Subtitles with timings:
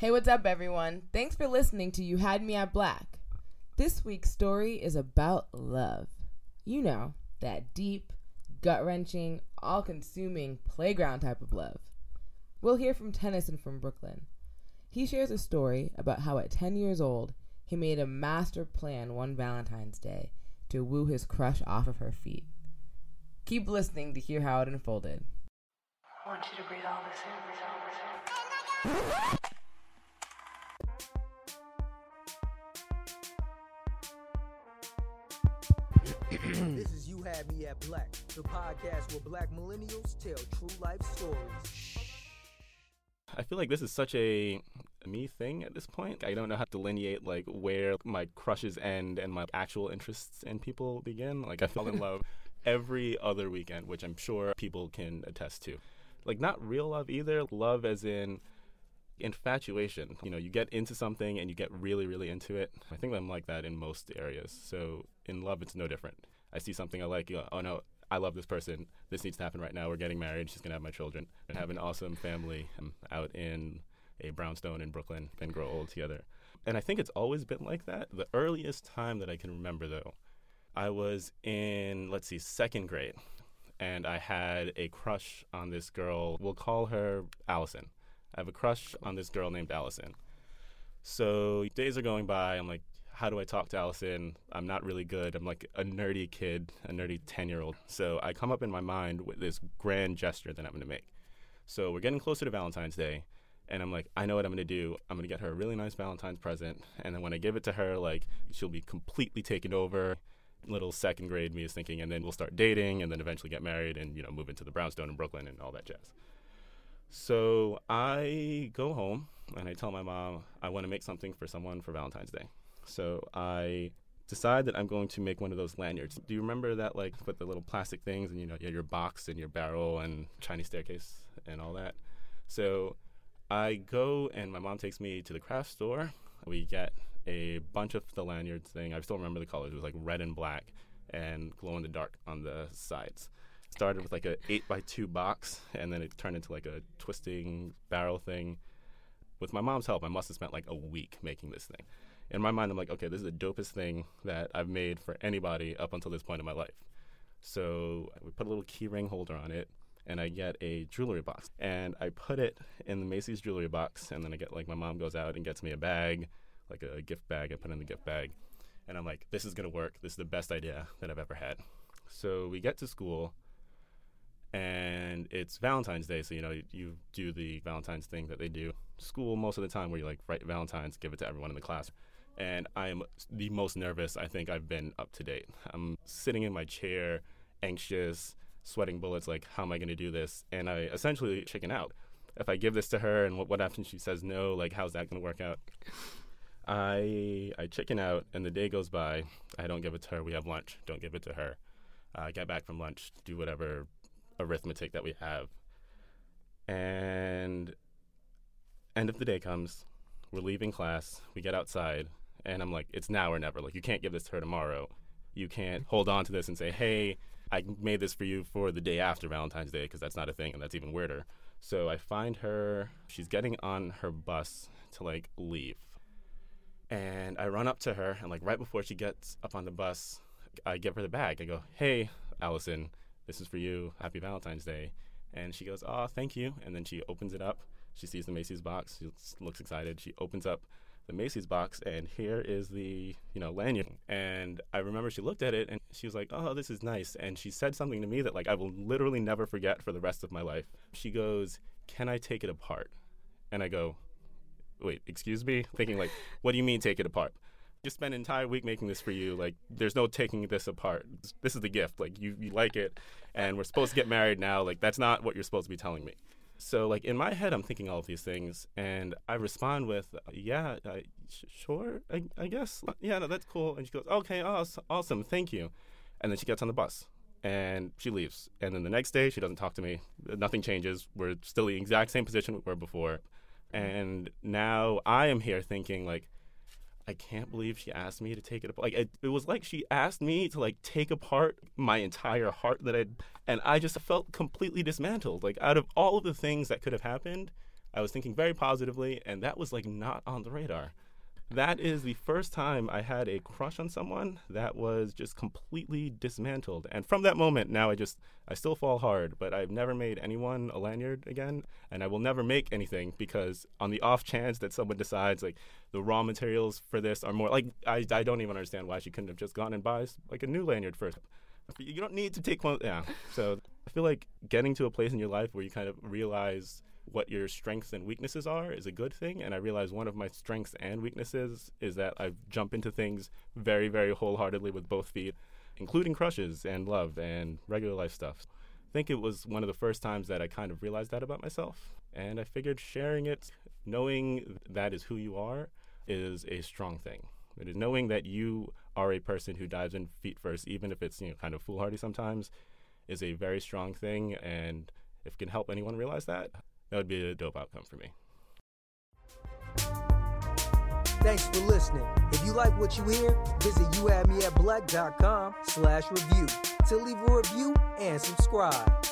[0.00, 1.02] Hey, what's up, everyone?
[1.12, 3.18] Thanks for listening to You Had Me at Black.
[3.76, 6.06] This week's story is about love.
[6.64, 8.12] You know, that deep,
[8.62, 11.80] gut wrenching, all consuming playground type of love.
[12.62, 14.20] We'll hear from Tennyson from Brooklyn.
[14.88, 17.34] He shares a story about how at 10 years old,
[17.64, 20.30] he made a master plan one Valentine's Day
[20.68, 22.44] to woo his crush off of her feet.
[23.46, 25.24] Keep listening to hear how it unfolded.
[26.24, 29.32] I want you to breathe all this in, breathe all this in.
[29.32, 29.37] Oh
[36.58, 36.74] Mm.
[36.74, 41.00] this is You Had Me at Black, the podcast where black millennials tell true life
[41.14, 41.98] stories.
[43.36, 44.60] I feel like this is such a
[45.06, 46.24] me thing at this point.
[46.24, 50.42] I don't know how to delineate like where my crushes end and my actual interests
[50.42, 51.42] in people begin.
[51.42, 52.22] Like I fall in love
[52.66, 55.78] every other weekend, which I'm sure people can attest to.
[56.24, 58.40] Like not real love either, love as in
[59.20, 60.16] infatuation.
[60.24, 62.72] You know, you get into something and you get really, really into it.
[62.90, 64.58] I think I'm like that in most areas.
[64.64, 66.26] So in love, it's no different.
[66.52, 68.86] I see something I like, you go, oh no, I love this person.
[69.10, 69.88] This needs to happen right now.
[69.88, 70.50] We're getting married.
[70.50, 73.80] She's to have my children and have an awesome family um, out in
[74.20, 76.22] a brownstone in Brooklyn and grow old together.
[76.66, 78.08] And I think it's always been like that.
[78.12, 80.14] The earliest time that I can remember, though,
[80.74, 83.14] I was in, let's see, second grade.
[83.80, 86.36] And I had a crush on this girl.
[86.40, 87.86] We'll call her Allison.
[88.34, 90.14] I have a crush on this girl named Allison.
[91.02, 92.56] So days are going by.
[92.56, 92.82] I'm like,
[93.18, 94.36] how do I talk to Allison?
[94.52, 95.34] I'm not really good.
[95.34, 97.74] I'm like a nerdy kid, a nerdy 10 year old.
[97.88, 100.88] So I come up in my mind with this grand gesture that I'm going to
[100.88, 101.02] make.
[101.66, 103.24] So we're getting closer to Valentine's Day.
[103.68, 104.96] And I'm like, I know what I'm going to do.
[105.10, 106.80] I'm going to get her a really nice Valentine's present.
[107.00, 110.18] And then when I give it to her, like, she'll be completely taken over.
[110.68, 113.64] Little second grade me is thinking, and then we'll start dating and then eventually get
[113.64, 116.12] married and, you know, move into the brownstone in Brooklyn and all that jazz.
[117.10, 121.48] So I go home and I tell my mom I want to make something for
[121.48, 122.44] someone for Valentine's Day.
[122.88, 123.90] So I
[124.28, 126.20] decide that I'm going to make one of those lanyards.
[126.26, 128.82] Do you remember that, like, with the little plastic things and you know, you your
[128.82, 131.94] box and your barrel and Chinese staircase and all that?
[132.46, 132.96] So
[133.50, 136.12] I go and my mom takes me to the craft store.
[136.44, 136.92] We get
[137.26, 138.94] a bunch of the lanyards thing.
[138.94, 139.72] I still remember the colors.
[139.72, 140.72] It was like red and black
[141.10, 143.28] and glow in the dark on the sides
[143.70, 146.80] started with like a eight by two box, and then it turned into like a
[146.98, 148.58] twisting barrel thing.
[149.40, 151.86] With my mom's help, I must have spent like a week making this thing.
[152.30, 155.16] In my mind, I'm like, okay, this is the dopest thing that I've made for
[155.22, 156.84] anybody up until this point in my life.
[157.40, 159.68] So we put a little key ring holder on it,
[160.06, 164.10] and I get a jewelry box, and I put it in the Macy's jewelry box,
[164.10, 166.28] and then I get like my mom goes out and gets me a bag,
[166.68, 167.52] like a gift bag.
[167.52, 168.32] I put in the gift bag,
[168.86, 169.94] and I'm like, this is gonna work.
[170.02, 171.56] This is the best idea that I've ever had.
[172.08, 173.32] So we get to school
[174.52, 178.48] and it's Valentine's Day, so you know you, you, do the Valentine's thing that they
[178.48, 181.50] do school most of the time, where you like write Valentine's, give it to everyone
[181.50, 181.90] in the class.
[182.38, 185.46] And I am the most nervous I think I've been up to date.
[185.74, 187.20] I'm sitting in my chair,
[187.62, 189.28] anxious, sweating bullets.
[189.28, 190.44] Like, how am I going to do this?
[190.52, 191.92] And I essentially chicken out.
[192.36, 193.88] If I give this to her, and what, what happens?
[193.88, 194.54] She says no.
[194.54, 195.58] Like, how's that going to work out?
[196.68, 199.24] I I chicken out, and the day goes by.
[199.58, 200.22] I don't give it to her.
[200.22, 200.78] We have lunch.
[200.86, 201.56] Don't give it to her.
[202.14, 203.86] I uh, get back from lunch, do whatever
[204.40, 205.48] arithmetic that we have.
[206.66, 207.74] And
[208.96, 209.86] end of the day comes,
[210.30, 212.08] we're leaving class, we get outside,
[212.44, 213.60] and I'm like, it's now or never.
[213.60, 214.88] Like, you can't give this to her tomorrow.
[215.34, 217.18] You can't hold on to this and say, hey,
[217.50, 220.32] I made this for you for the day after Valentine's Day, because that's not a
[220.32, 221.24] thing, and that's even weirder.
[221.60, 225.76] So I find her, she's getting on her bus to like leave.
[226.90, 229.70] And I run up to her, and like right before she gets up on the
[229.70, 230.20] bus,
[230.64, 231.40] I give her the bag.
[231.40, 232.10] I go, hey,
[232.40, 232.90] Allison,
[233.26, 233.92] this is for you.
[234.00, 234.92] Happy Valentine's Day.
[235.34, 236.54] And she goes, oh, thank you.
[236.64, 237.58] And then she opens it up.
[237.94, 238.98] She sees the Macy's box.
[239.00, 239.10] She
[239.44, 240.00] looks excited.
[240.00, 240.62] She opens up
[241.08, 243.88] the Macy's box, and here is the you know lanyard.
[244.08, 247.16] And I remember she looked at it, and she was like, "Oh, this is nice."
[247.18, 250.00] And she said something to me that like I will literally never forget for the
[250.00, 250.66] rest of my life.
[250.92, 251.58] She goes,
[251.88, 252.90] "Can I take it apart?"
[253.50, 253.96] And I go,
[254.80, 256.10] "Wait, excuse me?" Thinking like,
[256.42, 257.32] "What do you mean take it apart?"
[257.84, 259.36] just spent an entire week making this for you.
[259.36, 261.06] Like, there's no taking this apart.
[261.42, 262.00] This is the gift.
[262.00, 262.98] Like, you, you like it,
[263.36, 264.62] and we're supposed to get married now.
[264.62, 266.14] Like, that's not what you're supposed to be telling me.
[266.60, 270.14] So, like, in my head, I'm thinking all of these things, and I respond with,
[270.32, 270.96] yeah, uh,
[271.30, 272.82] sh- sure, I, I, guess.
[273.00, 273.76] Yeah, no, that's cool.
[273.76, 275.70] And she goes, okay, awesome, awesome, thank you.
[276.20, 277.06] And then she gets on the bus,
[277.44, 278.50] and she leaves.
[278.60, 280.00] And then the next day, she doesn't talk to me.
[280.26, 281.06] Nothing changes.
[281.14, 283.20] We're still in the exact same position we were before.
[283.72, 286.28] And now I am here thinking, like,
[287.08, 288.84] I can't believe she asked me to take it apart.
[288.84, 292.84] Like it, it, was like she asked me to like take apart my entire heart
[292.84, 293.06] that I
[293.46, 295.42] and I just felt completely dismantled.
[295.42, 297.50] Like out of all of the things that could have happened,
[297.94, 300.92] I was thinking very positively, and that was like not on the radar.
[301.50, 306.10] That is the first time I had a crush on someone that was just completely
[306.10, 306.86] dismantled.
[306.92, 310.18] And from that moment, now I just, I still fall hard, but I've never made
[310.22, 311.62] anyone a lanyard again.
[311.90, 315.56] And I will never make anything because on the off chance that someone decides, like,
[315.90, 319.10] the raw materials for this are more, like, I, I don't even understand why she
[319.10, 321.16] couldn't have just gone and buys, like, a new lanyard first.
[321.78, 323.04] You don't need to take one, yeah.
[323.32, 325.96] So I feel like getting to a place in your life where you kind of
[326.02, 329.42] realize what your strengths and weaknesses are is a good thing.
[329.42, 333.30] And I realize one of my strengths and weaknesses is that I jump into things
[333.56, 335.34] very, very wholeheartedly with both feet,
[335.76, 338.46] including crushes and love and regular life stuff.
[338.88, 341.22] I think it was one of the first times that I kind of realized that
[341.22, 341.94] about myself.
[342.14, 343.50] And I figured sharing it,
[343.84, 345.68] knowing that is who you are,
[346.06, 347.26] is a strong thing.
[347.60, 351.02] It is knowing that you are a person who dives in feet first, even if
[351.02, 352.50] it's you know kind of foolhardy sometimes,
[353.08, 354.34] is a very strong thing.
[354.36, 354.90] And
[355.24, 356.50] if it can help anyone realize that,
[356.90, 358.10] that would be a dope outcome for me.
[361.20, 362.06] Thanks for listening.
[362.32, 366.46] If you like what you hear, visit youhadmeatblack.com slash review
[366.88, 369.07] to leave a review and subscribe.